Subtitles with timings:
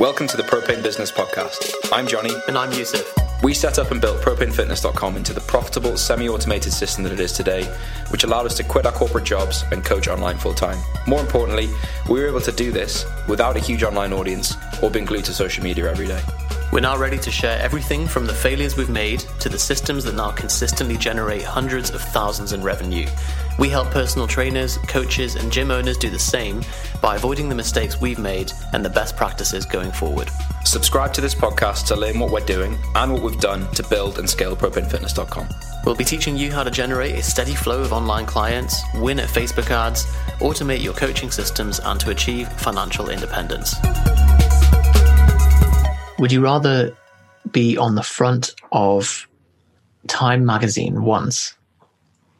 [0.00, 1.74] Welcome to the Propane Business Podcast.
[1.92, 2.30] I'm Johnny.
[2.48, 3.14] And I'm Yusuf.
[3.42, 7.32] We set up and built propanefitness.com into the profitable, semi automated system that it is
[7.32, 7.64] today,
[8.08, 10.78] which allowed us to quit our corporate jobs and coach online full time.
[11.06, 11.68] More importantly,
[12.08, 15.34] we were able to do this without a huge online audience or being glued to
[15.34, 16.22] social media every day.
[16.72, 20.14] We're now ready to share everything from the failures we've made to the systems that
[20.14, 23.06] now consistently generate hundreds of thousands in revenue.
[23.60, 26.62] We help personal trainers, coaches, and gym owners do the same
[27.02, 30.30] by avoiding the mistakes we've made and the best practices going forward.
[30.64, 34.18] Subscribe to this podcast to learn what we're doing and what we've done to build
[34.18, 35.46] and scale propanefitness.com.
[35.84, 39.28] We'll be teaching you how to generate a steady flow of online clients, win at
[39.28, 40.06] Facebook ads,
[40.38, 43.74] automate your coaching systems, and to achieve financial independence.
[46.18, 46.96] Would you rather
[47.52, 49.28] be on the front of
[50.06, 51.58] Time magazine once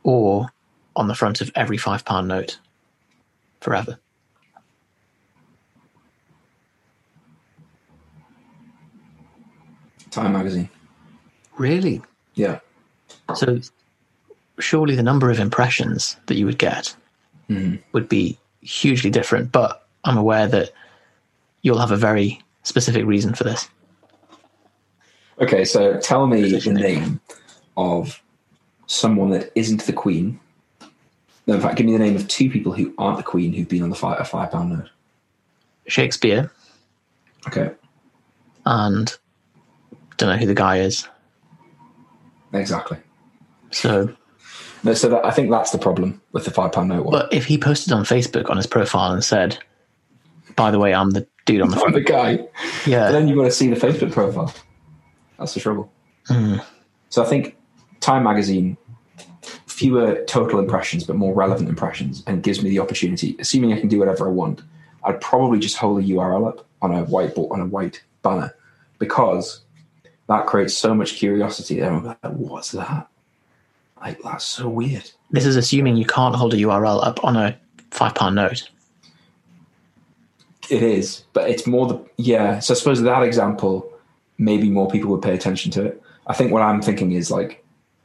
[0.02, 0.48] or
[0.97, 2.59] on the front of every five pound note
[3.61, 3.99] forever?
[10.11, 10.69] Time magazine.
[11.57, 12.02] Really?
[12.35, 12.59] Yeah.
[13.35, 13.60] So
[14.59, 16.95] surely the number of impressions that you would get
[17.49, 17.77] mm-hmm.
[17.93, 20.73] would be hugely different, but I'm aware that
[21.63, 23.69] you'll have a very specific reason for this.
[25.41, 27.21] Okay, so tell me the name
[27.77, 28.23] of
[28.87, 30.38] someone that isn't the Queen.
[31.51, 33.68] No, in fact, give me the name of two people who aren't the Queen who've
[33.68, 34.88] been on the five, a uh, five pound note.
[35.88, 36.48] Shakespeare
[37.48, 37.73] Okay,
[38.65, 39.18] and
[40.16, 41.09] don't know who the guy is.
[42.52, 42.98] exactly.
[43.73, 44.15] So,
[44.84, 47.10] No, so that, I think that's the problem with the five pound note one.
[47.10, 49.59] but if he posted on Facebook on his profile and said,
[50.54, 52.37] "By the way, I'm the dude on the I'm front," the guy.
[52.37, 52.52] But
[52.87, 54.54] yeah, then you've got to see the Facebook profile.
[55.37, 55.90] That's the trouble.
[56.29, 56.59] Hmm.
[57.09, 57.57] So I think
[57.98, 58.76] Time Magazine,
[59.80, 63.88] fewer total impressions, but more relevant impressions, and gives me the opportunity, assuming I can
[63.88, 64.60] do whatever I want,
[65.04, 68.54] I'd probably just hold a URL up on a whiteboard, on a white banner,
[68.98, 69.62] because
[70.28, 71.81] that creates so much curiosity.
[71.81, 73.08] Everyone like, what's that?
[74.03, 75.10] Like, that's so weird.
[75.30, 77.58] this is assuming you can't hold a URL up on a
[77.90, 78.69] five pound note.
[80.69, 82.58] It is, but it's more the yeah.
[82.58, 83.90] So I suppose that example,
[84.36, 86.02] maybe more people would pay attention to it.
[86.26, 87.59] I think what I'm thinking is like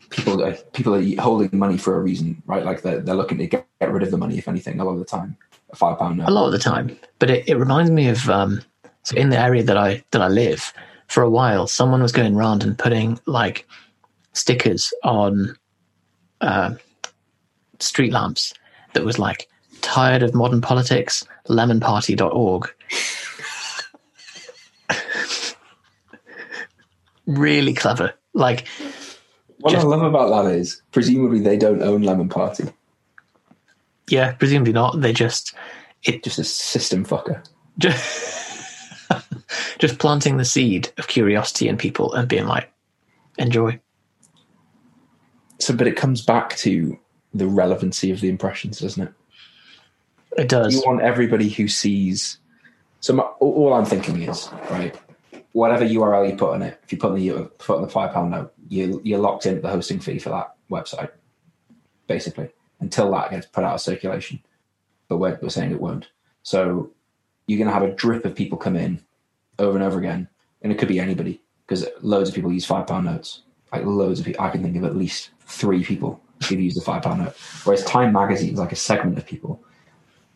[0.09, 2.63] people are people are holding money for a reason, right?
[2.63, 4.93] Like they're they're looking to get, get rid of the money, if anything, a lot
[4.93, 5.37] of the time.
[5.71, 6.29] A five pound note.
[6.29, 6.97] a lot of the time.
[7.19, 8.61] But it, it reminds me of um,
[9.03, 10.73] so in the area that I that I live.
[11.07, 13.67] For a while, someone was going around and putting like
[14.33, 15.55] stickers on
[16.41, 16.73] uh,
[17.79, 18.53] street lamps
[18.93, 19.47] that was like
[19.81, 22.73] tired of modern politics lemonparty.org
[27.27, 28.67] really clever like
[29.65, 32.65] What just- I love about that is presumably they don't own Lemon Party,
[34.07, 35.55] yeah presumably not they just
[36.03, 37.43] it just a system fucker.
[37.79, 39.09] just,
[39.79, 42.71] just planting the seed of curiosity in people and being like
[43.39, 43.79] enjoy
[45.59, 46.95] So, but it comes back to
[47.33, 49.13] the relevancy of the impressions, doesn't it?
[50.37, 52.37] it does you want everybody who sees.
[52.99, 54.95] So my, all all I'm thinking is right.
[55.55, 58.13] Whatever URL you put on it, if you put on the put on the five
[58.13, 61.11] pound note, you you're locked in at the hosting fee for that website,
[62.07, 62.49] basically,
[62.81, 64.41] until that gets put out of circulation.
[65.07, 66.09] But we're, we're saying it won't.
[66.43, 66.91] So
[67.47, 69.01] you're going to have a drip of people come in
[69.57, 70.27] over and over again,
[70.61, 73.43] and it could be anybody because loads of people use five pound notes.
[73.71, 76.81] Like loads of people, I can think of at least three people who've used the
[76.81, 77.35] five pound note.
[77.63, 79.63] Whereas Time Magazine is like a segment of people.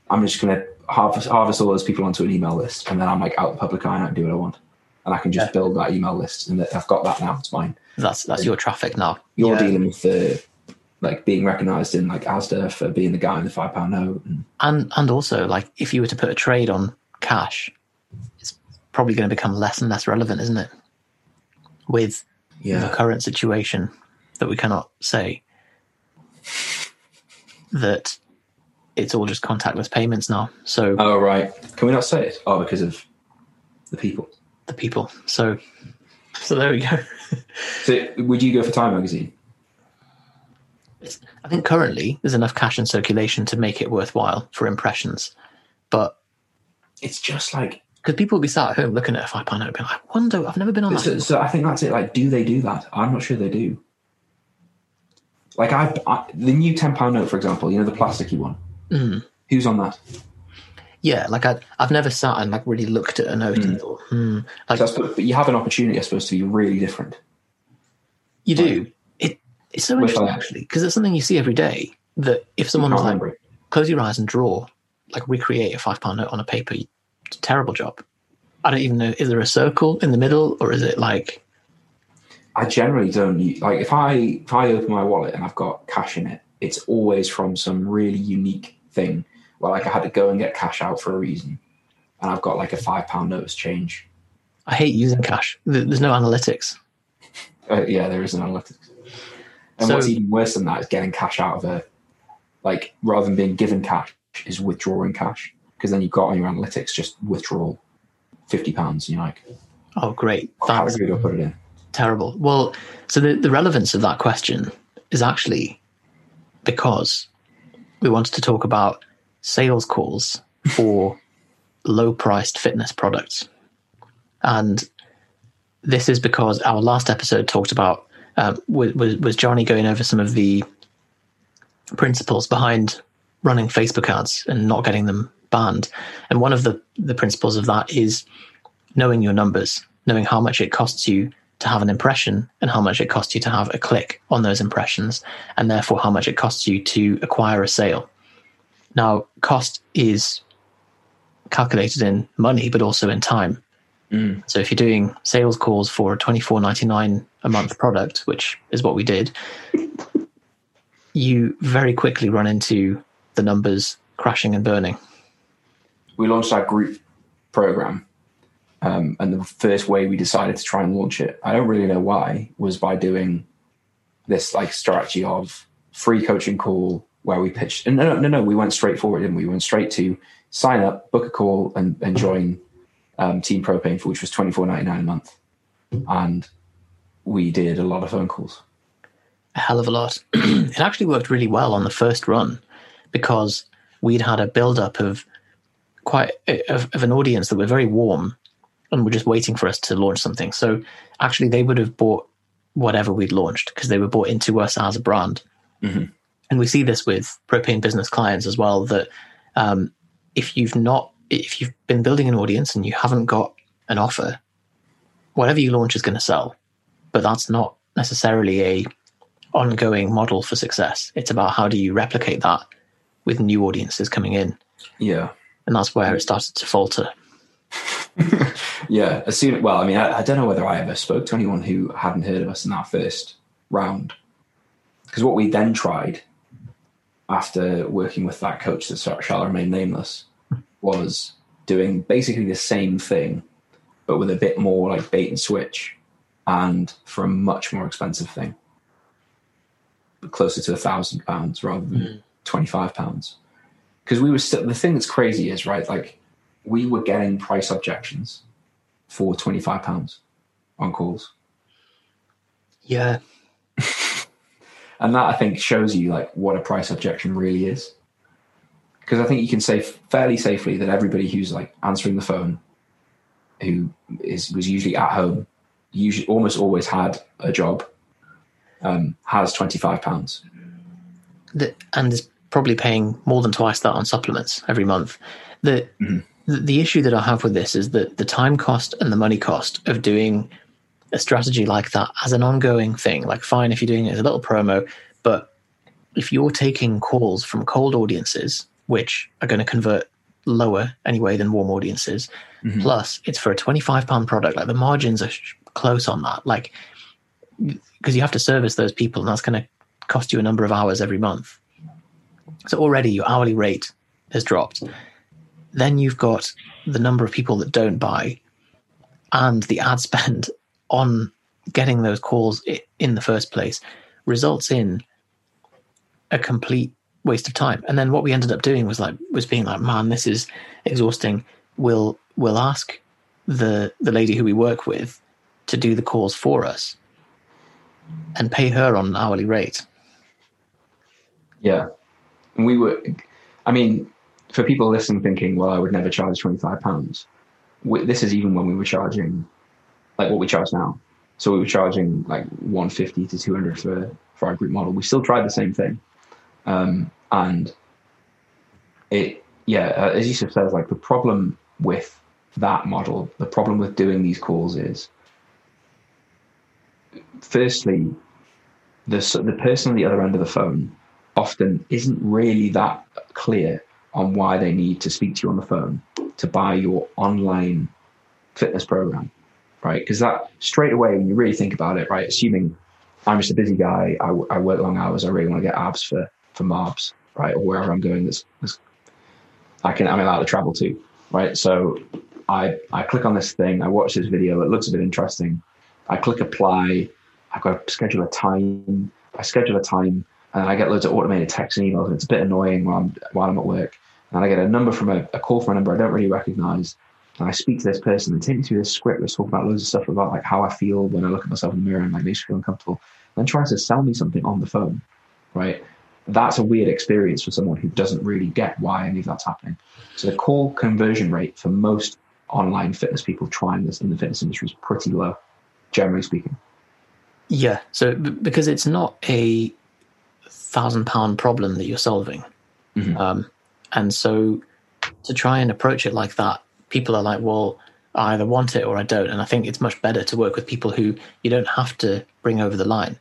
[0.09, 3.07] I'm just going to harvest, harvest all those people onto an email list, and then
[3.07, 4.57] I'm like out the public eye and I do what I want,
[5.05, 5.51] and I can just Yeah.
[5.51, 7.37] build that email list, and I've got that now.
[7.39, 7.75] It's mine.
[7.97, 9.59] that's that's your traffic now You're Yeah.
[9.67, 10.41] dealing with the
[11.01, 14.21] like being recognised in like Asda for being the guy in the five pound note,
[14.25, 17.69] and and and also like if you were to put a trade on cash
[18.39, 18.57] it's
[18.93, 20.69] probably going to become less and less relevant isn't it
[21.89, 22.23] with
[22.63, 23.89] the current situation
[24.39, 25.41] that we cannot say
[27.71, 28.17] that
[28.95, 32.41] it's all just contactless payments now so Oh right, can we not say it?
[32.47, 33.05] Oh, because of
[33.91, 34.29] the people.
[34.69, 35.57] The people so
[36.39, 36.97] so there we go
[37.83, 39.33] So would you go for Time Magazine?
[41.01, 45.33] It's- i think currently there's enough cash in circulation to make it worthwhile for impressions
[45.89, 46.17] but
[47.01, 49.59] It's just like because people will be sat at home looking at a five pound
[49.59, 50.99] note and being like, I wonder, I've never been on that.
[51.01, 51.39] so, so.
[51.41, 51.91] I think that's it.
[51.91, 52.87] Like, do they do that?
[52.93, 53.77] I'm not sure they do.
[55.57, 58.55] Like I, I the new ten pound note, for example, you know the plasticky one.
[58.89, 59.25] Mm.
[59.49, 59.99] Who's on that?
[61.01, 64.01] Yeah, like I, I've never sat and like really looked at a note and thought,
[64.09, 67.17] hmm, like So suppose, but you have an opportunity, I suppose, to be really different.
[68.43, 68.91] you do.
[69.19, 69.39] It
[69.71, 70.35] it's so interesting that.
[70.35, 71.93] actually because it's something you see every day.
[72.17, 74.65] That if someone was like, close your eyes and draw,
[75.13, 76.87] like recreate a five pound note on a paper, you-
[77.27, 78.03] it's a terrible job.
[78.65, 79.13] I don't even know.
[79.17, 81.45] Is there a circle in the middle, or is it like?
[82.57, 85.87] I generally don't use, like if I if I open my wallet and I've got
[85.87, 89.23] cash in it, it's always from some really unique thing.
[89.59, 91.59] Where like I had to go and get cash out for a reason,
[92.21, 94.07] and I've got like a five pound notice change.
[94.67, 95.59] I hate using cash.
[95.65, 96.77] There's no analytics.
[97.69, 98.89] Uh, yeah, there is an analytics.
[99.77, 101.83] And So- what's even worse than that is getting cash out of a
[102.63, 104.13] like rather than being given cash
[104.45, 107.79] is withdrawing cash because then you've got on your analytics just withdrawal
[108.49, 109.41] fifty pounds and you're like,
[109.97, 110.51] Oh, great!
[110.67, 111.55] how That's do I put it in?
[111.91, 112.35] terrible.
[112.37, 112.75] Well,
[113.07, 114.71] so the, the relevance of that question
[115.11, 115.81] is actually
[116.63, 117.27] because
[118.01, 119.03] we wanted to talk about
[119.41, 121.19] sales calls for
[121.85, 123.47] low priced fitness products.
[124.43, 124.83] And
[125.81, 128.07] this is because our last episode talked about
[128.37, 130.63] um, was, was was Johnny going over some of the
[131.97, 133.01] principles behind
[133.43, 135.89] running Facebook ads and not getting them banned.
[136.29, 138.25] And one of the the principles of that is
[138.95, 142.79] knowing your numbers, knowing how much it costs you to have an impression and how
[142.79, 145.23] much it costs you to have a click on those impressions,
[145.57, 148.09] and therefore how much it costs you to acquire a sale.
[148.95, 150.41] Now, cost is
[151.49, 153.61] calculated in money, but also in time.
[154.11, 154.43] Mm.
[154.47, 158.19] So if you're doing sales calls for a twenty four ninety nine a month product,
[158.21, 159.31] which is what we did,
[161.13, 163.03] you very quickly run into
[163.35, 164.97] the numbers crashing and burning.
[166.17, 166.99] We launched our group
[167.51, 168.05] program,
[168.81, 171.87] um, and the first way we decided to try and launch it, I don't really
[171.87, 173.45] know why, was by doing
[174.27, 177.87] this like strategy of free coaching call where we pitched.
[177.87, 179.43] And no, no, no, no, we went straight forward, didn't we?
[179.45, 180.17] We went straight to
[180.51, 182.59] sign up, book a call, and, and join
[183.17, 185.35] um, Team Propane, for which was twenty four ninety nine a month,
[186.07, 186.47] and
[187.25, 188.61] we did a lot of phone calls.
[189.55, 190.23] a hell of a lot.
[190.33, 192.59] it actually worked really well on the first run
[193.11, 193.65] because
[194.01, 195.25] we'd had a build up of
[196.05, 196.31] quite
[196.69, 198.35] of, of an audience that were very warm
[198.91, 200.51] and were just waiting for us to launch something.
[200.53, 200.81] So
[201.19, 202.27] actually, they would have bought
[202.73, 205.43] whatever we'd launched because they were bought into us as a brand.
[205.83, 206.11] Mhm.
[206.49, 208.85] And we see this with propane business clients as well.
[208.85, 209.09] That
[209.55, 209.93] um,
[210.35, 213.53] if you've not, if you've been building an audience and you haven't got
[213.87, 214.39] an offer,
[215.33, 216.55] whatever you launch is going to sell.
[217.11, 218.85] But that's not necessarily a
[219.53, 221.11] ongoing model for success.
[221.15, 222.61] It's about how do you replicate that
[223.25, 224.57] with new audiences coming in.
[224.99, 225.29] Yeah.
[225.65, 227.09] And that's where it started to falter.
[228.89, 231.35] Yeah, as soon well, I mean, I, I don't know whether I ever spoke to
[231.35, 233.35] anyone who hadn't heard of us in that first
[233.69, 234.13] round.
[235.05, 236.21] Because what we then tried
[237.29, 240.25] after working with that coach that shall remain nameless
[240.81, 241.33] was
[241.65, 243.43] doing basically the same thing,
[244.07, 245.95] but with a bit more like bait and switch,
[246.47, 248.55] and for a much more expensive thing,
[250.19, 252.23] but closer to a thousand pounds rather than mm.
[252.43, 253.35] twenty five pounds.
[254.03, 256.17] Because we were still the thing that's crazy is right, like
[256.63, 258.41] we were getting price objections
[259.07, 260.19] for twenty five pounds
[260.79, 261.33] on calls.
[262.81, 263.19] Yeah.
[264.99, 267.93] And that I think shows you like what a price objection really is.
[268.99, 272.59] Because I think you can say fairly safely that everybody who's like answering the phone,
[273.61, 273.89] who
[274.23, 275.47] is was usually at home,
[275.91, 277.83] usually almost always had a job,
[278.81, 280.43] um, has twenty five pounds.
[281.93, 285.17] And is probably paying more than twice that on supplements every month.
[285.61, 286.23] The, Mhm.
[286.45, 289.15] the the issue that I have with this is that the time cost and the
[289.17, 290.49] money cost of doing
[291.11, 294.19] a strategy like that as an ongoing thing, like fine if you're doing it as
[294.19, 294.87] a little promo,
[295.23, 295.55] but
[296.15, 300.09] if you're taking calls from cold audiences, which are going to convert
[300.45, 302.29] lower anyway than warm audiences,
[302.63, 302.81] Mhm.
[302.81, 306.45] plus it's for a 25 pound product, like the margins are sh- close on that.
[306.45, 306.73] Like,
[308.01, 309.67] because you have to service those people and that's going to
[310.07, 311.59] cost you a number of hours every month.
[312.67, 313.91] So already your hourly rate
[314.31, 314.83] has dropped.
[315.73, 316.51] Then you've got
[316.87, 318.39] the number of people that don't buy
[319.31, 320.49] and the ad spend
[320.89, 321.31] on
[321.71, 322.63] getting those calls
[322.99, 323.81] in the first place
[324.25, 325.03] results in
[326.31, 326.91] a complete
[327.23, 327.83] waste of time.
[327.87, 330.47] And then what we ended up doing was like was being like, man, this is
[330.85, 331.43] exhausting.
[331.77, 332.99] We'll we'll ask
[333.47, 335.21] the the lady who we work with
[335.67, 336.95] to do the calls for us
[338.35, 339.85] and pay her on an hourly rate.
[341.61, 341.89] Yeah.
[342.55, 343.01] And we were,
[343.65, 344.09] I mean,
[344.51, 347.25] for people listening thinking, well, I would never charge £25,
[348.05, 349.47] this is even when we were charging
[350.19, 350.99] like what we charge now.
[351.37, 354.91] So we were charging like 150 to 200 for, for our group model.
[354.91, 355.99] We still tried the same thing.
[356.65, 357.73] Um, and
[359.09, 362.19] it, yeah, uh, as Yusuf says, like the problem with
[362.57, 365.09] that model, the problem with doing these calls is
[367.41, 368.13] firstly,
[369.07, 370.93] the, the person on the other end of the phone
[371.37, 373.81] often isn't really that clear
[374.13, 376.01] on why they need to speak to you on the phone
[376.35, 377.87] to buy your online
[378.55, 379.31] fitness program,
[379.83, 380.01] right?
[380.01, 382.27] Because that straight away, when you really think about it, right?
[382.27, 382.75] Assuming
[383.27, 385.75] I'm just a busy guy, I, I work long hours, I really want to get
[385.75, 388.25] abs for for Marbs, right, or wherever I'm going.
[388.25, 388.79] That's, that's
[389.83, 391.57] I can I'm allowed to travel to, right?
[391.57, 391.97] So
[392.47, 395.61] I I click on this thing, I watch this video, it looks a bit interesting.
[396.07, 397.09] I click apply,
[397.51, 399.11] I've got to schedule a time.
[399.37, 402.23] I schedule a time and I get loads of automated texts and emails, and it's
[402.23, 403.97] a bit annoying while I'm while I'm at work.
[404.31, 406.29] And I get a number from a, a call from a number I don't really
[406.29, 406.97] recognize.
[407.39, 409.65] And I speak to this person and take me through this script Let's talk about
[409.65, 411.89] loads of stuff about like how I feel when I look at myself in the
[411.89, 413.01] mirror and like makes me feel uncomfortable.
[413.35, 415.01] And then tries to sell me something on the phone,
[415.53, 415.83] right?
[416.27, 419.77] That's a weird experience for someone who doesn't really get why any of that's happening.
[420.15, 422.19] So the call conversion rate for most
[422.49, 425.37] online fitness people trying this in the fitness industry is pretty low,
[425.91, 426.55] generally speaking.
[427.47, 427.79] Yeah.
[427.91, 429.73] So because it's not a
[430.47, 432.43] thousand pound problem that you're solving.
[432.95, 433.17] Mm-hmm.
[433.17, 433.49] Um,
[433.93, 434.61] and so
[435.23, 437.79] to try and approach it like that, people are like, well,
[438.15, 439.29] I either want it or I don't.
[439.29, 442.25] And I think it's much better to work with people who you don't have to
[442.41, 443.17] bring over the line.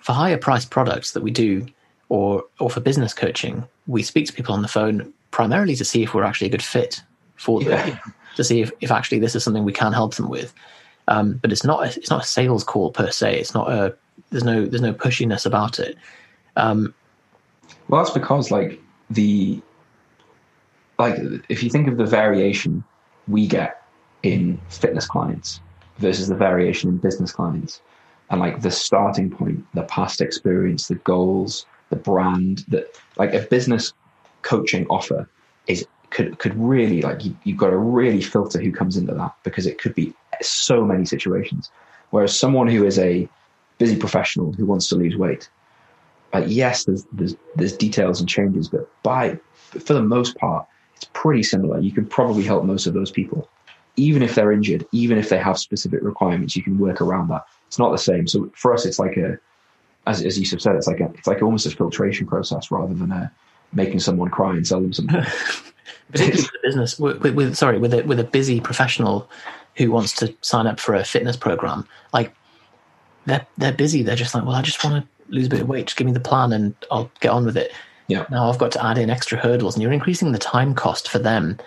[0.00, 1.66] For higher priced products that we do,
[2.08, 6.02] or or for business coaching, we speak to people on the phone primarily to see
[6.02, 7.02] if we're actually a good fit
[7.36, 7.98] for them, yeah.
[8.36, 10.52] to see if, if actually this is something we can help them with.
[11.08, 13.38] Um, but it's not a, it's not a sales call per se.
[13.38, 13.94] It's not a
[14.30, 15.96] there's no there's no pushiness about it.
[16.56, 16.94] Um,
[17.88, 18.80] well, that's because like
[19.10, 19.60] the
[20.98, 21.16] like
[21.48, 22.84] if you think of the variation
[23.28, 23.82] we get
[24.22, 25.60] in fitness clients
[25.98, 27.80] versus the variation in business clients,
[28.30, 33.40] and like the starting point, the past experience, the goals, the brand, that like a
[33.40, 33.92] business
[34.42, 35.28] coaching offer
[35.66, 39.34] is could could really like you, you've got to really filter who comes into that
[39.44, 41.70] because it could be so many situations.
[42.10, 43.28] Whereas someone who is a
[43.78, 45.48] busy professional who wants to lose weight
[46.32, 49.38] uh, yes, there's, there's, there's details and changes, but by
[49.70, 50.66] for the most part,
[51.02, 51.80] it's pretty similar.
[51.80, 53.48] You can probably help most of those people,
[53.96, 56.54] even if they're injured, even if they have specific requirements.
[56.54, 57.44] You can work around that.
[57.66, 58.28] It's not the same.
[58.28, 59.38] So for us, it's like a,
[60.06, 63.10] as as Yusuf said, it's like a, it's like almost a filtration process rather than
[63.10, 63.32] a
[63.72, 65.24] making someone cry and sell them something.
[66.12, 69.28] Particularly the business with, with, with sorry with a with a busy professional
[69.76, 72.32] who wants to sign up for a fitness program, like
[73.24, 74.02] they're they're busy.
[74.02, 75.86] They're just like, well, I just want to lose a bit of weight.
[75.86, 77.72] Just give me the plan and I'll get on with it.
[78.08, 78.26] Yeah.
[78.30, 81.18] Now I've got to add in extra hurdles, and you're increasing the time cost for
[81.18, 81.58] them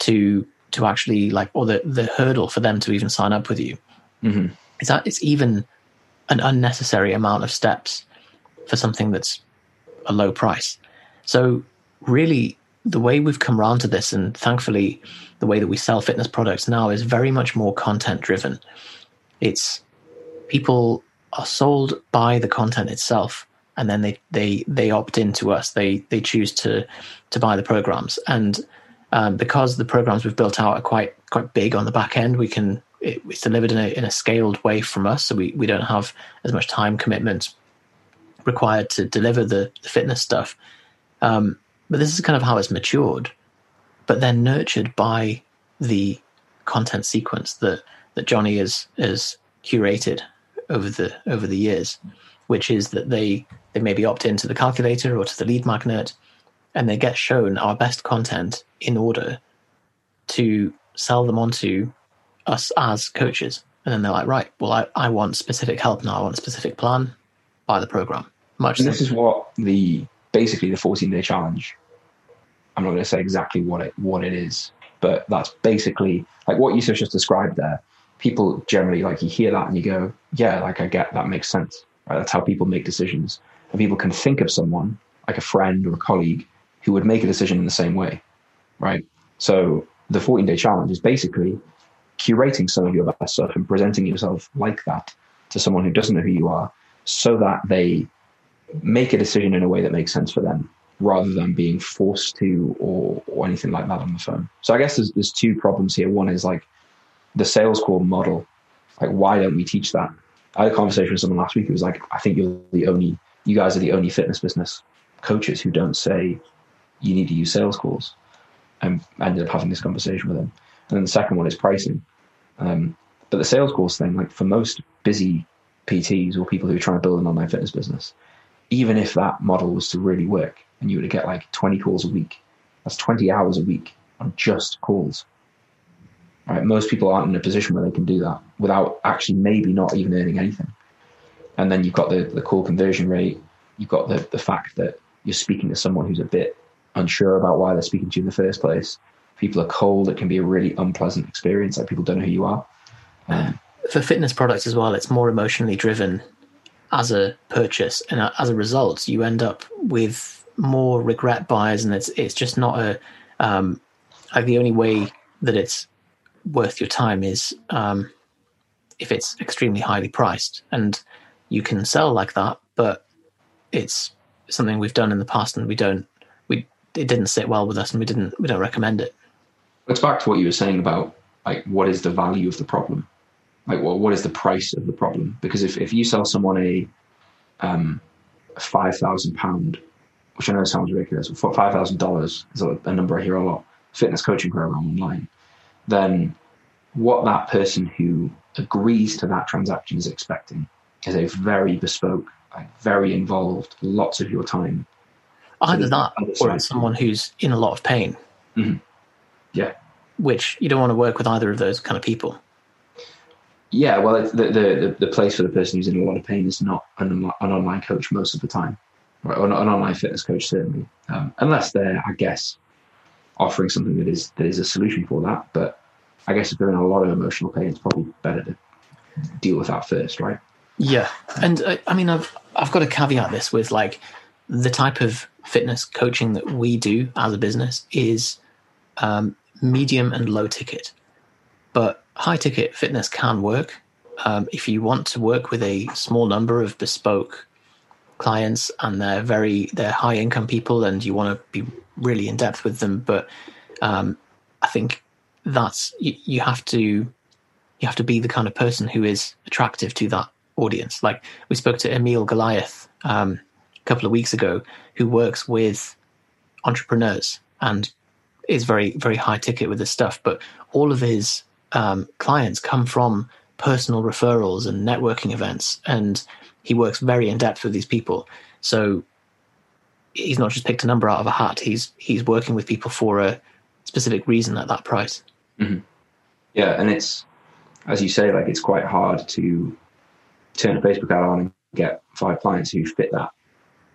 [0.00, 3.60] to to actually like, or the the hurdle for them to even sign up with
[3.60, 3.76] you.
[4.22, 4.46] Mm-hmm.
[4.80, 5.64] Is that it's even
[6.28, 8.04] an unnecessary amount of steps
[8.66, 9.40] for something that's
[10.06, 10.78] a low price.
[11.26, 11.62] So
[12.00, 15.00] really, the way we've come around to this, and thankfully,
[15.38, 18.58] the way that we sell fitness products now is very much more content driven.
[19.40, 19.82] It's
[20.48, 21.02] people
[21.34, 25.72] are sold by the content itself and then they they they opt into us.
[25.72, 26.86] They they choose to
[27.30, 28.18] to buy the programs.
[28.26, 28.60] And
[29.12, 32.36] um, because the programs we've built out are quite quite big on the back end
[32.36, 35.24] we can it, it's delivered in a, in a scaled way from us.
[35.24, 36.14] So we, we don't have
[36.44, 37.54] as much time commitment
[38.44, 40.56] required to deliver the, the fitness stuff.
[41.22, 41.58] Um,
[41.90, 43.30] but this is kind of how it's matured.
[44.06, 45.42] But then nurtured by
[45.80, 46.20] the
[46.64, 47.82] content sequence that
[48.14, 50.20] that johnny has is curated
[50.70, 51.98] over the over the years,
[52.46, 56.14] which is that they they maybe opt into the calculator or to the lead magnet,
[56.74, 59.38] and they get shown our best content in order
[60.28, 61.92] to sell them onto
[62.46, 63.62] us as coaches.
[63.84, 66.18] And then they're like, right, well, I, I want specific help now.
[66.18, 67.14] I want a specific plan.
[67.66, 68.30] Buy the program.
[68.58, 68.78] Much.
[68.78, 71.76] This is what the basically the 14 day challenge.
[72.76, 76.58] I'm not going to say exactly what it what it is, but that's basically like
[76.58, 77.82] what you just described there
[78.18, 81.48] people generally like you hear that and you go, yeah, like I get that makes
[81.48, 81.84] sense.
[82.08, 82.16] Right?
[82.16, 83.40] That's how people make decisions.
[83.74, 86.46] And people can think of someone like a friend or a colleague
[86.82, 88.22] who would make a decision in the same way.
[88.78, 89.04] Right.
[89.38, 91.58] So the 14 day challenge is basically
[92.16, 95.12] curating some of your best stuff and presenting yourself like that
[95.50, 96.70] to someone who doesn't know who you are
[97.04, 98.06] so that they
[98.84, 102.36] make a decision in a way that makes sense for them rather than being forced
[102.36, 104.48] to or, or anything like that on the phone.
[104.62, 106.08] So I guess there's, there's two problems here.
[106.08, 106.62] One is like
[107.34, 108.46] the sales call model.
[109.00, 110.10] Like, why don't we teach that?
[110.54, 112.86] I had a conversation with someone last week who was like, I think you're the
[112.86, 114.82] only, you guys are the only fitness business
[115.20, 116.38] coaches who don't say
[117.00, 118.14] you need to use sales calls.
[118.82, 120.52] And I ended up having this conversation with him.
[120.88, 122.04] And then the second one is pricing.
[122.58, 122.96] Um,
[123.30, 125.46] but the sales calls thing, like for most busy
[125.86, 128.14] PTs or people who are trying to build an online fitness business,
[128.70, 131.78] even if that model was to really work and you were to get like 20
[131.78, 132.38] calls a week,
[132.84, 135.24] that's 20 hours a week on just calls.
[136.46, 136.64] Right?
[136.64, 139.94] Most people aren't in a position where they can do that without actually maybe not
[139.94, 140.70] even earning anything.
[141.56, 143.40] And then you've got the, the call conversion rate.
[143.78, 146.56] You've got the, the fact that you're speaking to someone who's a bit
[146.94, 148.98] unsure about why they're speaking to you in the first place.
[149.36, 150.08] people are cold.
[150.08, 151.78] It can be a really unpleasant experience.
[151.78, 152.66] Like people don't know who you are.
[153.28, 153.58] Um,
[153.90, 156.22] For fitness products as well, it's more emotionally driven
[156.92, 161.84] as a purchase, and as a result, you end up with more regret buyers.
[161.84, 163.00] and it's it's just not a
[163.40, 163.80] um,
[164.34, 165.08] like the only way
[165.42, 165.88] that it's
[166.52, 168.10] worth your time is um,
[168.98, 171.02] if it's extremely highly priced, and
[171.54, 173.06] you can sell like that, but
[173.72, 174.12] it's
[174.50, 176.06] something we've done in the past, and we don't
[176.48, 179.14] we it didn't sit well with us, and we didn't we don't recommend it.
[179.88, 181.14] it's back to what you were saying about
[181.46, 183.06] like what is the value of the problem
[183.66, 186.56] like what, what is the price of the problem because if, if you sell someone
[186.58, 186.88] a
[187.60, 188.00] um
[188.58, 189.78] five thousand pound
[190.36, 193.36] which i know sounds ridiculous but five thousand dollars is a, a number i hear
[193.36, 195.28] a lot fitness coaching program online
[195.88, 196.34] then
[196.94, 200.66] what that person who agrees to that transaction is expecting
[201.06, 204.86] is a very bespoke like very involved lots of your time
[205.60, 208.16] Either the that, or someone who's in a lot of pain.
[208.56, 208.80] Mhm.
[209.52, 209.72] Yeah.
[210.18, 212.38] Which you don't want to work with either of those kind of people.
[213.70, 216.46] Yeah, well, the, the the place for the person who's in a lot of pain
[216.46, 218.76] is not an, an online coach most of the time,
[219.24, 219.36] right?
[219.36, 222.56] Or not an online fitness coach certainly, um, unless they're, I guess,
[223.38, 225.48] offering something that is that is a solution for that.
[225.52, 225.80] But
[226.28, 228.56] I guess if they're in a lot of emotional pain, it's probably better to
[229.40, 230.38] deal with that first, right?
[230.78, 231.08] Yeah,
[231.40, 234.00] and uh, I mean, I've I've got to caveat this with like
[234.48, 238.38] the type of fitness coaching that we do as a business is
[238.96, 240.92] um, medium and low ticket,
[241.72, 243.80] but high ticket fitness can work
[244.24, 247.46] um, if you want to work with a small number of bespoke
[248.18, 252.36] clients and they're very they're high income people and you want to be really in
[252.36, 253.00] depth with them.
[253.00, 253.28] But
[253.82, 254.16] um,
[254.62, 255.02] I think
[255.44, 259.34] that's you, you have to you have to be the kind of person who is
[259.46, 261.02] attractive to that audience.
[261.02, 263.40] Like we spoke to Emil Goliath um,
[263.76, 264.62] a couple of weeks ago,
[264.94, 265.96] who works with
[266.64, 267.90] entrepreneurs and
[268.48, 270.20] is very very high ticket with this stuff.
[270.22, 270.40] But
[270.72, 271.42] all of his
[271.72, 276.22] um, clients come from personal referrals and networking events, and
[276.62, 278.28] he works very in depth with these people.
[278.60, 279.02] So
[280.14, 281.60] he's not just picked a number out of a hat.
[281.60, 283.40] He's he's working with people for a
[283.84, 285.22] specific reason at that price.
[286.54, 287.24] Yeah, and it's
[287.86, 289.76] as you say, like it's quite hard to
[290.56, 293.30] turn a Facebook ad on and get five clients who fit that.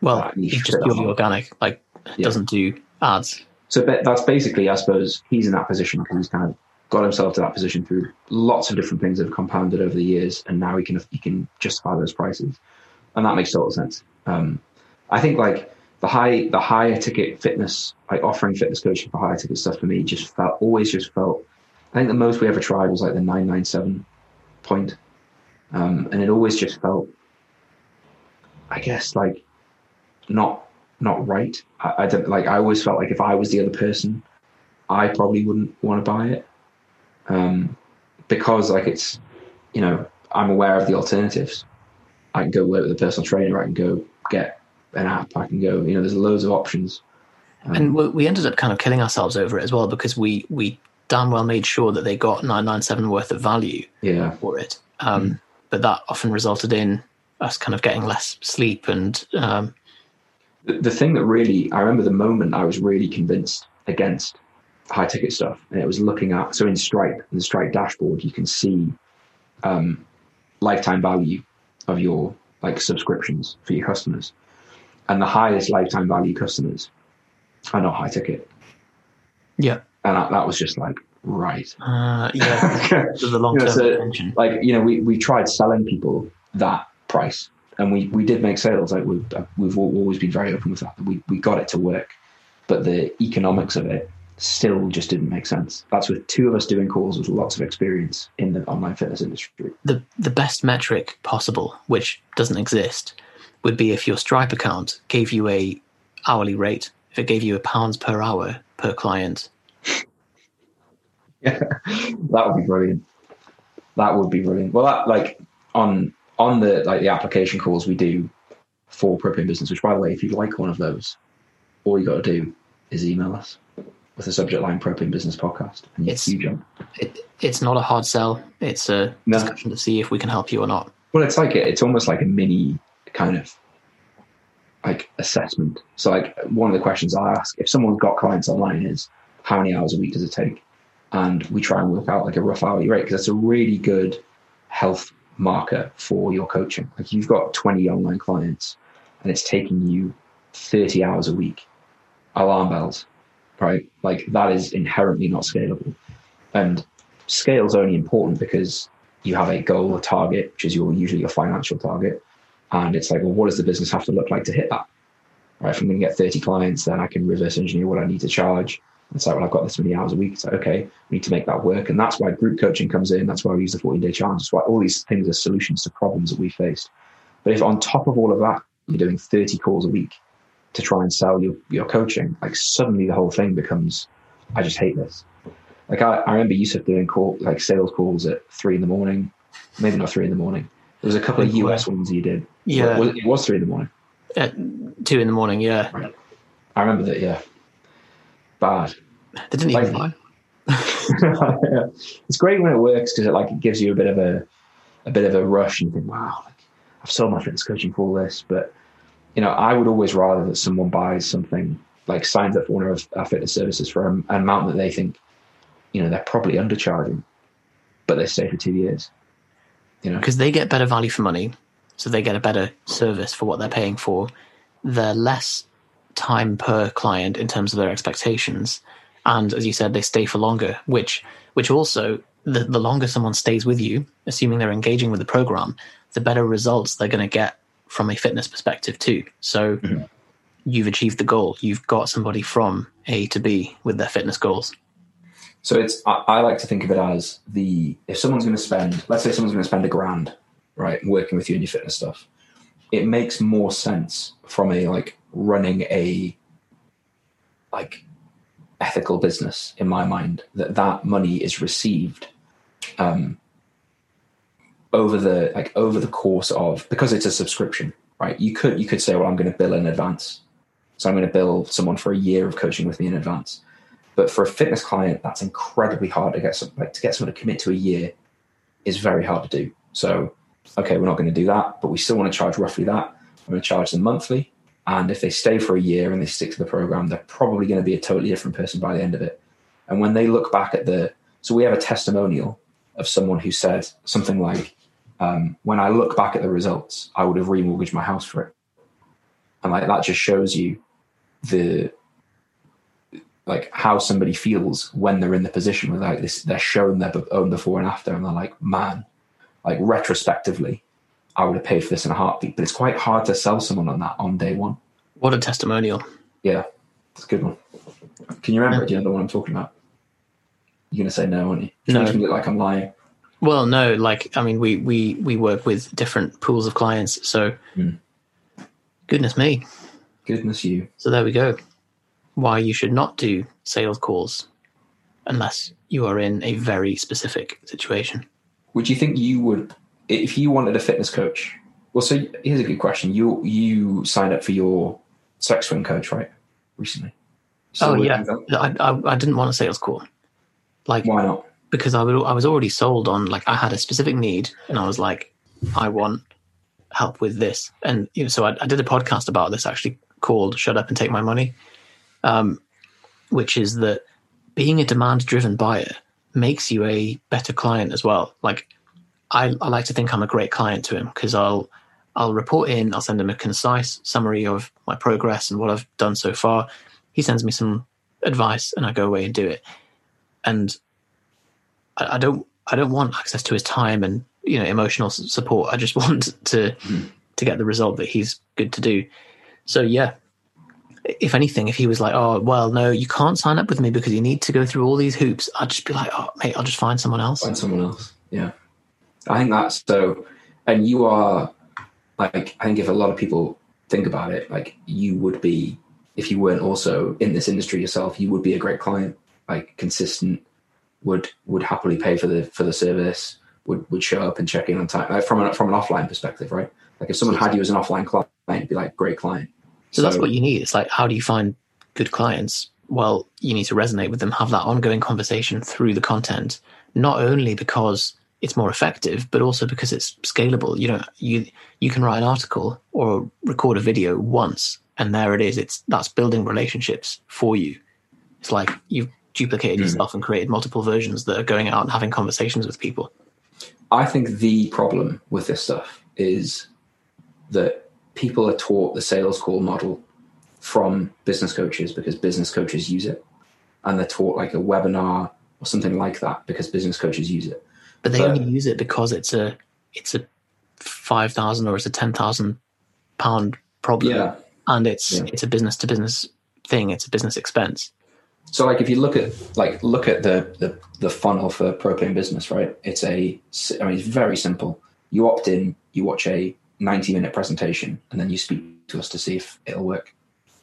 [0.02, 1.52] Well, That he's just purely organic.
[1.62, 1.82] Like
[2.18, 2.24] Yeah.
[2.24, 3.46] doesn't do ads.
[3.70, 6.56] So that's basically, I suppose, he's in that position because he's kind of
[6.90, 10.04] got himself to that position through lots of different things that have compounded over the
[10.04, 12.60] years, and now he can he can justify those prices,
[13.16, 14.04] and that makes total sense.
[14.26, 14.60] Um,
[15.12, 19.36] I think like the high the higher ticket fitness, like offering fitness coaching for higher
[19.38, 21.46] ticket stuff for me, just felt always just felt.
[21.94, 24.04] I think the most we ever tried was like the nine nine seven
[24.64, 24.96] point,
[25.74, 27.08] um, and it always just felt,
[28.70, 29.44] I guess, like
[30.28, 30.68] not
[31.00, 31.62] not right.
[31.80, 32.48] I, I don't like.
[32.48, 34.22] I always felt like if I was the other person,
[34.90, 36.48] I probably wouldn't want to buy it,
[37.28, 37.76] um,
[38.28, 39.20] because like it's,
[39.74, 41.66] you know, I'm aware of the alternatives.
[42.36, 43.60] I can go work with a personal trainer.
[43.60, 44.62] I can go get
[44.94, 45.36] an app.
[45.36, 45.82] I can go.
[45.82, 47.02] You know, there's loads of options.
[47.66, 50.18] Um, and we, we ended up kind of killing ourselves over it as well because
[50.18, 50.80] we we
[51.10, 55.42] damn well made sure that they got 997 worth of value yeah, for it um,
[55.70, 57.04] but that often resulted in
[57.42, 59.74] us kind of getting less sleep and um,
[60.66, 64.38] the, the thing that really I remember the moment I was really convinced against
[64.90, 68.24] high ticket stuff, and it was looking at so in Stripe, in the Stripe dashboard,
[68.24, 68.92] you can see
[69.64, 70.06] um,
[70.62, 71.42] lifetime value
[71.88, 74.34] of your like subscriptions for your customers,
[75.08, 76.90] and the highest lifetime value customers
[77.74, 78.50] are not high ticket,
[79.58, 79.82] yeah.
[80.06, 81.76] And that, that was just like right.
[81.82, 85.86] uh, yeah the long term You know, so- like you know we, we tried selling
[85.86, 88.92] people that price and we, we did make sales.
[88.92, 89.26] Like we've,
[89.58, 92.10] we've always been very open with that we, we got it to work.
[92.68, 95.86] But the economics of it still just didn't make sense.
[95.92, 99.22] That's with two of us doing calls with lots of experience in the online fitness
[99.22, 99.72] industry.
[99.86, 103.20] The the best metric possible which doesn't exist
[103.64, 105.82] would be if your stripe account gave you a
[106.28, 109.50] hourly rate if it gave you a pounds per hour per client
[111.42, 113.04] yeah that would be brilliant.
[113.98, 114.74] That would be brilliant.
[114.74, 115.40] Well that like
[115.76, 118.30] on on the like the application calls we do
[118.88, 121.18] for propane business which by the way if you'd like one of those
[121.84, 122.54] all you got to do
[122.92, 123.58] is email us
[124.16, 126.66] with the subject line propane business podcast and you, It's- you jump.
[127.00, 128.42] it, it's not a hard sell.
[128.60, 129.38] It's a No.
[129.40, 130.92] discussion to see if we can help you or not.
[131.14, 132.78] Well, it's like it's almost like a mini
[133.14, 133.54] kind of
[134.86, 135.80] like assessment.
[135.96, 139.10] So, like one of the questions I ask if someone's got clients online is
[139.44, 140.62] how many hours a week does it take,
[141.12, 143.78] and we try and work out like a rough hourly rate because that's a really
[143.78, 144.18] good
[144.68, 146.90] health marker for your coaching.
[146.98, 148.78] Like you've got twenty online clients,
[149.22, 150.14] and it's taking you
[150.54, 151.66] thirty hours a week.
[152.36, 153.06] Alarm bells.
[153.60, 153.90] right?
[154.04, 155.94] Like that is inherently not scalable.
[156.54, 156.86] And
[157.28, 158.90] scale is only important because
[159.24, 162.24] you have a goal, a target, which is your usually your financial target.
[162.72, 164.86] And it's like, well, what does the business have to look like to hit that?
[165.60, 165.76] Right?
[165.76, 168.22] If I'm going to get 30 clients, then I can reverse engineer what I need
[168.22, 168.82] to charge.
[169.16, 170.34] It's like, well, I've got this many hours a week.
[170.34, 171.90] It's like, okay, we need to make that work.
[171.90, 173.26] And that's why group coaching comes in.
[173.26, 174.42] That's why we use the 14 day challenge.
[174.42, 176.92] That's why all these things are solutions to problems that we faced.
[177.44, 180.14] But if on top of all of that, you're doing 30 calls a week
[180.74, 184.08] to try and sell your, your coaching, like suddenly the whole thing becomes,
[184.56, 185.26] I just hate this.
[185.88, 189.32] Like I, I remember Yusuf doing call, like sales calls at three in the morning,
[189.80, 190.70] maybe not three in the morning.
[191.02, 192.46] There was a couple of US ones you did.
[192.66, 193.00] Yeah.
[193.00, 193.90] Was, it was three in the morning.
[194.36, 194.54] At
[195.06, 195.90] two in the morning, yeah.
[195.92, 196.14] Right.
[196.76, 197.42] I remember that, yeah.
[198.60, 198.96] Bad.
[199.34, 200.14] They didn't even lie.
[202.28, 204.46] it's great when it works because it like it gives you a bit of a
[205.06, 206.54] a bit of a rush and you think, wow, like,
[207.02, 208.44] I've sold my fitness coaching for all this.
[208.48, 208.74] But
[209.36, 212.84] you know, I would always rather that someone buys something like signs up for one
[212.84, 215.18] of our fitness services for an amount that they think,
[215.92, 217.24] you know, they're probably undercharging,
[218.08, 219.12] but they stay for two years.
[220.02, 221.54] You know, because they get better value for money,
[221.98, 224.28] so they get a better service for what they're paying for.
[224.84, 225.66] They're less
[226.20, 228.82] time per client in terms of their expectations,
[229.26, 230.80] and as you said, they stay for longer.
[230.86, 231.24] Which,
[231.56, 235.76] which also, the, the longer someone stays with you, assuming they're engaging with the program,
[236.14, 239.24] the better results they're going to get from a fitness perspective too.
[239.42, 239.78] So.
[239.78, 240.10] Mhm.
[240.66, 241.58] You've achieved the goal.
[241.62, 244.76] You've got somebody from A to B with their fitness goals.
[245.62, 248.62] So it's I, I like to think of it as the if someone's going to
[248.62, 250.36] spend, let's say someone's going to spend a grand,
[250.76, 252.28] right, working with you in your fitness stuff,
[252.92, 256.36] it makes more sense from a like running a
[257.72, 258.04] like
[258.82, 262.28] ethical business in my mind that that money is received
[262.98, 263.38] um
[264.94, 268.88] over the like over the course of because it's a subscription right you could you
[268.88, 270.42] could say well i'm going to bill in advance
[270.98, 273.62] so i'm going to bill someone for a year of coaching with me in advance
[274.20, 276.54] but for a fitness client, that's incredibly hard to get.
[276.54, 278.12] Some, like to get someone to commit to a year
[278.84, 279.72] is very hard to do.
[279.94, 280.34] So,
[280.78, 283.16] okay, we're not going to do that, but we still want to charge roughly that.
[283.48, 284.52] I'm going to charge them monthly,
[284.88, 287.66] and if they stay for a year and they stick to the program, they're probably
[287.66, 289.42] going to be a totally different person by the end of it.
[289.88, 292.60] And when they look back at the, so we have a testimonial
[292.96, 294.76] of someone who said something like,
[295.20, 298.44] um, "When I look back at the results, I would have remortgaged my house for
[298.44, 298.56] it,"
[299.64, 300.84] and like that just shows you
[301.44, 301.92] the
[303.50, 307.12] like how somebody feels when they're in the position where like this they're shown their
[307.32, 309.06] own before and after and they're like man
[309.66, 310.84] like retrospectively
[311.36, 313.60] i would have paid for this in a heartbeat but it's quite hard to sell
[313.60, 314.76] someone on that on day one
[315.16, 316.04] What a testimonial!
[316.44, 316.64] yeah
[317.16, 317.58] it's a good one
[318.42, 318.88] can you remember it?
[318.88, 319.72] do you know the one i'm talking about
[320.92, 322.02] you're gonna say no aren't you No.
[322.04, 322.92] Makes me look like i'm lying
[323.42, 327.56] Well, no, like I mean, we we we work with different pools of clients, so
[327.76, 327.92] Hmm.
[329.08, 329.66] goodness me.
[330.26, 331.56] goodness you So there we go.
[332.36, 334.48] Why you should not do sales calls
[335.28, 338.26] unless you are in a very specific situation.
[338.74, 339.74] Would you think you would
[340.08, 341.56] if you wanted a fitness coach
[341.94, 343.14] well so here's a good question.
[343.14, 345.00] You you signed up for your
[345.40, 346.32] sex swing coach right
[346.78, 347.14] recently?
[347.74, 348.24] Still oh yeah.
[348.52, 350.04] I, I I didn't want to say it was cool.
[350.88, 351.46] like why not?
[351.70, 354.78] because I would I was already sold on like I had a specific need and
[354.78, 355.34] I was like
[355.76, 356.22] I want
[356.92, 357.72] help with this.
[357.84, 360.88] And you know so I, I did a podcast about this actually called "Shut Up
[360.88, 361.54] and Take My Money,"
[362.24, 362.60] um,
[363.30, 364.02] which is that
[364.56, 365.92] being a demand driven buyer
[366.40, 368.34] makes you a better client as well.
[368.42, 368.68] Like
[369.32, 371.70] I, I like to think I'm a great client to him because I'll
[372.16, 375.88] I'll report in, I'll send him a concise summary of my progress and what I've
[375.98, 376.68] done so far.
[377.14, 377.86] He sends me some
[378.24, 379.64] advice and I go away and do it.
[380.44, 380.76] And
[381.98, 385.74] I, I don't I don't want access to his time and you know emotional support.
[385.74, 386.76] I just want to
[387.36, 389.06] to get the result that he's good to do.
[389.66, 390.14] So yeah,
[391.20, 393.90] if anything, if he was like, "Oh well, no, you can't sign up with me
[393.90, 396.56] because you need to go through all these hoops," I'd just be like, "Oh mate,
[396.58, 398.14] I'll just find someone else." find someone else.
[398.30, 398.52] Yeah,
[399.28, 400.26] I think that's so.
[400.68, 401.52] And you are
[402.20, 405.80] like, I think if a lot of people think about it, like you would be
[406.16, 409.18] if you weren't also in this industry yourself, you would be a great client,
[409.48, 410.46] like consistent,
[411.04, 414.70] would would happily pay for the for the service, would would show up and check
[414.70, 416.72] in on time, like from an from an offline perspective, right?
[417.00, 419.50] Like if someone had you as an offline client, be like great client.
[419.92, 420.62] So that's what you need.
[420.62, 421.56] It's like, how do you find
[421.96, 422.70] good clients?
[422.88, 426.60] Well, you need to resonate with them, have that ongoing conversation through the content,
[426.96, 430.78] not only because it's more effective, but also because it's scalable.
[430.78, 431.46] You know, you
[431.82, 435.58] you can write an article or record a video once, and there it is.
[435.58, 437.80] It's that's building relationships for you.
[438.40, 439.84] It's like you've duplicated Mhm.
[439.84, 443.12] yourself and created multiple versions that are going out and having conversations with people.
[443.92, 446.68] I think the problem with this stuff is
[447.52, 447.89] that
[448.24, 449.94] people are taught the sales call model
[450.60, 453.24] from business coaches because business coaches use it.
[453.86, 457.60] and they're taught like a webinar or something like that because business coaches use it.
[458.02, 459.58] But they But- only use it because it's a
[459.94, 460.22] it's a
[460.76, 462.58] five thousand or it's a ten thousand
[463.18, 464.36] pound problem, Yeah.
[464.68, 465.24] and it's Yeah.
[465.32, 466.28] it's a business to business
[466.68, 466.90] thing.
[466.90, 467.92] It's a business expense.
[468.52, 472.14] So like if you look at like look at the the, the funnel for propane
[472.14, 472.76] business, right?
[472.84, 473.40] It's a
[473.80, 474.72] I mean it's very simple.
[475.10, 479.10] You opt in, you watch a 90 minute presentation, and then you speak to us
[479.10, 480.14] to see if it'll work.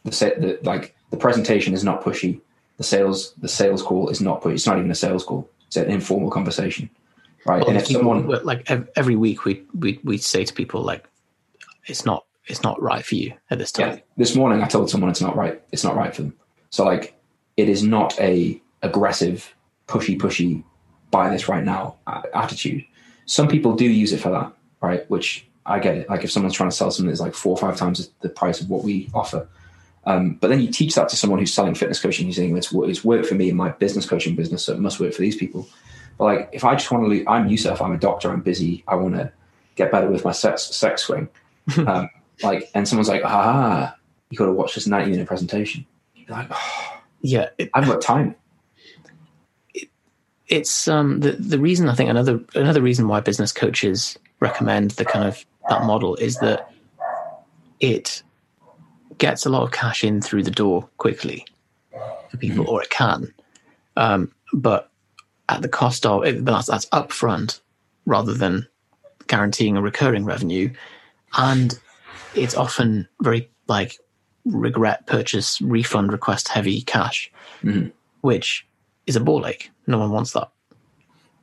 [0.04, 2.40] The, sa- the like the presentation is not pushy.
[2.78, 4.54] The sales the sales call is not pushy.
[4.54, 5.48] It's not even a sales call.
[5.66, 6.88] It's an informal conversation,
[7.44, 7.60] right?
[7.60, 11.06] Well, and if someone like every week we we we say to people like
[11.86, 13.96] it's not it's not right for you at this time.
[13.96, 14.00] Yeah.
[14.16, 15.60] This morning I told someone it's not right.
[15.72, 16.34] It's not right for them.
[16.70, 17.18] So like
[17.56, 19.54] it is not a aggressive,
[19.88, 20.62] pushy, pushy,
[21.10, 22.84] buy this right now uh, attitude.
[23.26, 25.08] Some people do use it for that, right?
[25.10, 26.08] Which I get it.
[26.08, 28.60] Like if someone's trying to sell something that's like four or five times the price
[28.60, 29.48] of what we offer.
[30.04, 32.72] Um, but then you teach that to someone who's selling fitness coaching, you're saying it's,
[32.72, 35.34] it's worked for me in my business coaching business, so it must work for these
[35.36, 35.68] people.
[36.16, 38.84] But like if I just want to, leave, I'm Yusuf, I'm a doctor, I'm busy,
[38.86, 39.32] I want to
[39.74, 41.28] get better with my sex, sex swing.
[41.78, 42.08] Um,
[42.42, 43.96] like, and someone's like, ah,
[44.30, 45.84] you got to watch this 90 minute presentation.
[46.14, 48.36] You're like, oh, Yeah, it, I haven't got time.
[50.48, 55.04] it's um the the reason I think another another reason why business coaches recommend the
[55.04, 56.72] kind of that model is that
[57.80, 58.22] it
[59.18, 61.44] gets a lot of cash in through the door quickly
[62.30, 63.32] for people, or it can,
[63.96, 64.90] um, but
[65.48, 67.60] at the cost of it, that's that's upfront
[68.04, 68.66] rather than
[69.26, 70.70] guaranteeing a recurring revenue,
[71.36, 71.78] and
[72.34, 73.98] it's often very like
[74.44, 77.30] regret purchase refund request heavy cash,
[77.62, 77.90] Mhm.
[78.20, 78.66] which
[79.06, 79.70] is a ball ache.
[79.86, 80.50] No one wants that.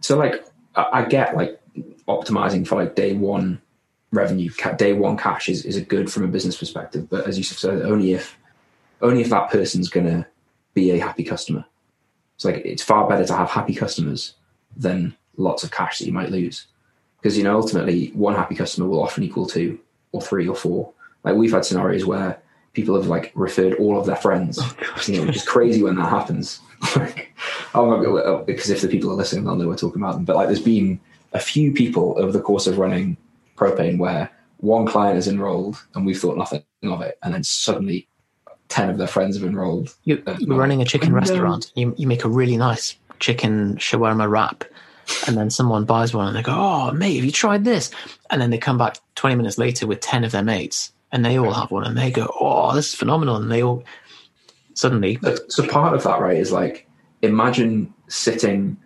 [0.02, 1.60] So like, I get like
[2.08, 3.62] optimizing for like day one
[4.14, 7.10] revenue, day one cash is, is a good from a business perspective.
[7.10, 8.38] But as you said, only if,
[9.02, 10.26] only if that person's going to
[10.74, 11.66] be a happy customer.
[12.36, 14.36] It's like, it's far better to have happy customers
[14.78, 16.68] than lots of cash that you might lose.
[17.18, 19.80] Because, you know, ultimately one happy customer will often equal two
[20.12, 20.94] or three or four.
[21.24, 22.42] Like we've had scenarios where
[22.74, 24.76] people have like referred all of their friends, oh,
[25.08, 26.60] you know, which is crazy when that happens.
[26.96, 27.34] like,
[27.74, 30.26] oh not because if the people are listening, they'll know we're talking about them.
[30.26, 31.00] But like, there's been
[31.32, 33.16] a few people over the course of running
[33.56, 38.08] propane where one client is enrolled and we've thought nothing of it, and then suddenly
[38.70, 39.94] ten of their friends have enrolled.
[40.04, 41.16] You, you're running a chicken no.
[41.16, 41.72] restaurant.
[41.76, 44.64] You, you make a really nice chicken shawarma wrap,
[45.28, 47.92] and then someone buys one and they go, "Oh, mate, have you tried this?"
[48.30, 51.38] And then they come back 20 minutes later with 10 of their mates, and they
[51.38, 53.84] all have one, and they go, "Oh, this is phenomenal!" And they all
[54.74, 56.88] suddenly, So, so part of that, right, is like
[57.22, 58.78] imagine sitting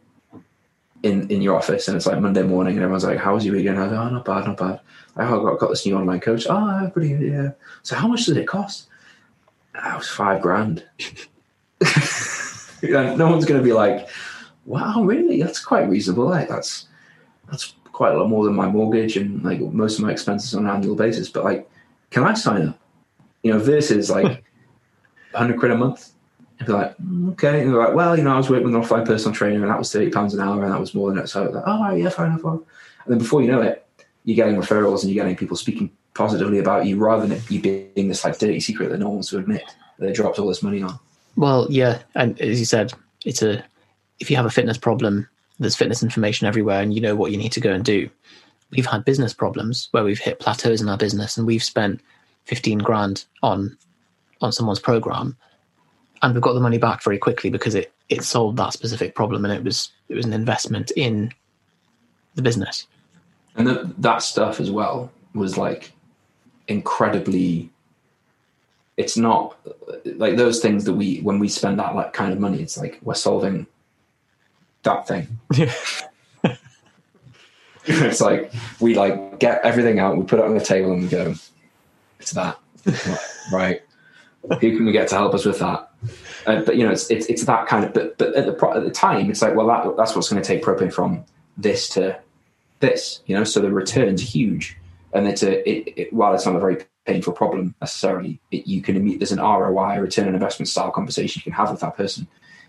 [1.04, 3.56] in in your office and it's like Monday morning and everyone's like, "How was your
[3.56, 4.80] weekend?" I go, "Oh, not bad, not bad."
[5.16, 6.48] Like, "Oh, I got, got this new online coach.
[6.50, 7.52] Oh, pretty good, yeah.
[7.84, 8.88] So how much did it cost?
[9.74, 10.84] That was five grand.
[12.84, 14.08] No one's going to be like,
[14.66, 15.42] "Wow, really?
[15.42, 16.26] That's quite reasonable.
[16.26, 16.88] Like, that's
[17.50, 20.66] that's quite a lot more than my mortgage and like most of my expenses on
[20.66, 21.70] an annual basis." But like,
[22.12, 22.80] can I sign up?
[23.44, 24.44] You know, versus like
[25.34, 26.12] hundred quid a month.
[26.60, 27.62] And be like, "Mm, okay.
[27.62, 29.70] And they're like, well, you know, I was working with an offline personal trainer and
[29.70, 31.28] that was thirty pounds an hour and that was more than it.
[31.28, 32.42] So I was like, oh yeah, fine enough.
[32.42, 33.86] fine." And then before you know it,
[34.24, 38.08] you're getting referrals and you're getting people speaking positively about you rather than you being
[38.08, 39.64] this like dirty secret that no one wants to admit
[40.00, 40.98] that they dropped all this money on.
[41.36, 42.92] well, yeah, and as you said,
[43.24, 43.64] it's a
[44.20, 47.38] if you have a fitness problem, there's fitness information everywhere, and you know what you
[47.38, 48.10] need to go and do.
[48.72, 52.02] We've had business problems where we've hit plateaus in our business, and we've spent
[52.46, 53.78] 15 grand on
[54.42, 55.36] on someone's program
[56.22, 59.44] and we've got the money back very quickly because it it solved that specific problem
[59.46, 61.32] and it was it was an investment in
[62.36, 62.88] the business
[63.56, 65.92] And the, that stuff as well was like
[66.68, 67.70] incredibly.
[68.96, 69.58] It's not
[70.06, 72.62] like those things that we when we spend that like kind of money.
[72.62, 73.68] It's like we're solving
[74.84, 75.40] that thing.
[77.86, 81.10] it's like we like get everything out, we put it on the table, and we
[81.10, 81.34] go,
[82.20, 82.60] "It's that,
[83.52, 83.82] right?
[84.44, 85.87] Who can we get to help us with that?"
[86.48, 87.94] Uh, but you know, it's, it's it's that kind of.
[87.94, 90.48] But but at the at the time, it's like, well, that that's what's going to
[90.48, 91.26] take propane from
[91.58, 92.18] this to
[92.80, 93.22] this.
[93.26, 94.78] You know, so the return's huge,
[95.14, 98.82] and it's a it, it, while it's not a very painful problem necessarily, it, you
[98.82, 102.28] can there's an ROI, return on investment style conversation you can have with that person.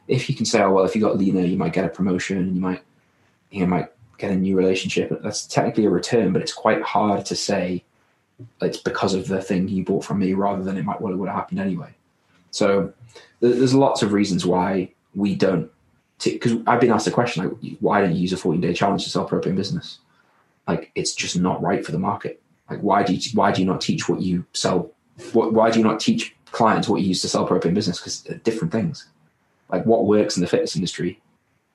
[0.09, 2.39] If you can say, oh well, if you got leaner, you might get a promotion,
[2.39, 2.83] and you might
[3.51, 3.89] you know, might
[4.19, 5.17] get a new relationship.
[5.23, 7.85] That's technically a return, but it's quite hard to say
[8.61, 11.17] it's because of the thing you bought from me rather than it might well it
[11.17, 11.95] would have happened anyway.
[12.51, 12.93] So
[13.41, 15.71] there's lots of reasons why we don't.
[16.23, 19.05] Because I've been asked the question like, why don't you use a 14 day challenge
[19.05, 19.99] to sell propane business?
[20.67, 22.43] Like it's just not right for the market.
[22.69, 24.91] Like why do you why do you not teach what you sell?
[25.33, 27.99] What, why do you not teach clients what you use to sell propane business?
[27.99, 29.07] Because different things.
[29.71, 31.21] like what works in the fitness industry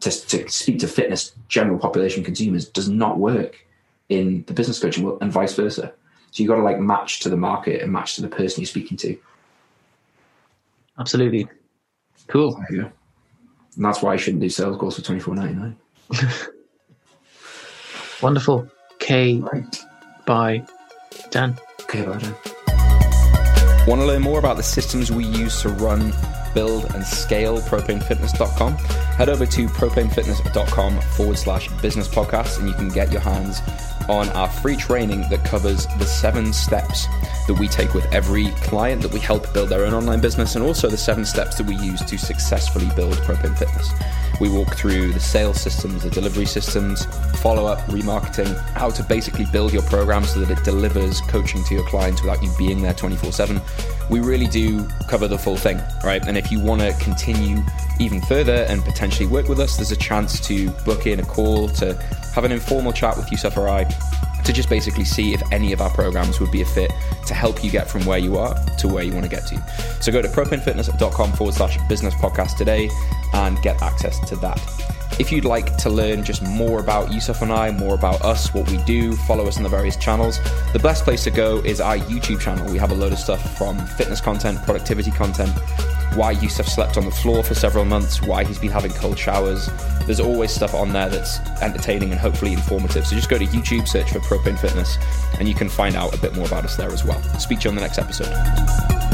[0.01, 3.65] to, to speak to fitness general population consumers does not work
[4.09, 5.93] in the business coaching world and vice versa.
[6.31, 8.67] So you've got to like match to the market and match to the person you're
[8.67, 9.17] speaking to.
[10.99, 11.47] Absolutely.
[12.27, 12.61] Cool.
[12.71, 12.89] Yeah,
[13.75, 15.75] And that's why I shouldn't do sales calls for twenty four ninety nine.
[18.21, 18.67] Wonderful.
[18.99, 19.77] K Right.
[20.25, 20.65] by
[21.31, 21.57] Dan.
[21.81, 22.35] Okay, bye Dan.
[23.87, 26.13] Want to learn more about the systems we use to run,
[26.53, 28.77] build, and scale propanefitness.com?
[29.15, 33.61] Head over to propanefitness.com forward slash business podcast and you can get your hands
[34.09, 37.05] on our free training that covers the seven steps
[37.47, 40.65] that we take with every client that we help build their own online business and
[40.65, 43.91] also the seven steps that we use to successfully build Propane Fitness.
[44.41, 47.05] We walk through the sales systems, the delivery systems,
[47.37, 51.75] follow up, remarketing, how to basically build your program so that it delivers coaching to
[51.75, 53.61] your clients without you being there 24 7.
[54.09, 56.25] We really do cover the full thing, right?
[56.27, 57.61] And if you want to continue
[57.99, 61.67] even further and potentially work with us, there's a chance to book in a call
[61.67, 61.93] to
[62.33, 63.83] have an informal chat with Yusuf or I
[64.45, 66.91] to just basically see if any of our programs would be a fit
[67.25, 69.57] to help you get from where you are to where you want to get to.
[70.01, 72.89] So go to propanefitness.com forward slash business podcast today
[73.33, 74.92] and get access to that.
[75.19, 78.69] If you'd like to learn just more about Yusuf and I, more about us, what
[78.69, 80.39] we do, follow us on the various channels,
[80.73, 82.69] the best place to go is our YouTube channel.
[82.71, 85.51] We have a load of stuff from fitness content, productivity content,
[86.15, 89.69] why Yusuf slept on the floor for several months, why he's been having cold showers.
[90.05, 93.05] There's always stuff on there that's entertaining and hopefully informative.
[93.05, 94.97] So just go to YouTube, search for Propane Fitness,
[95.37, 97.21] and you can find out a bit more about us there as well.
[97.39, 99.12] Speak to you on the next episode.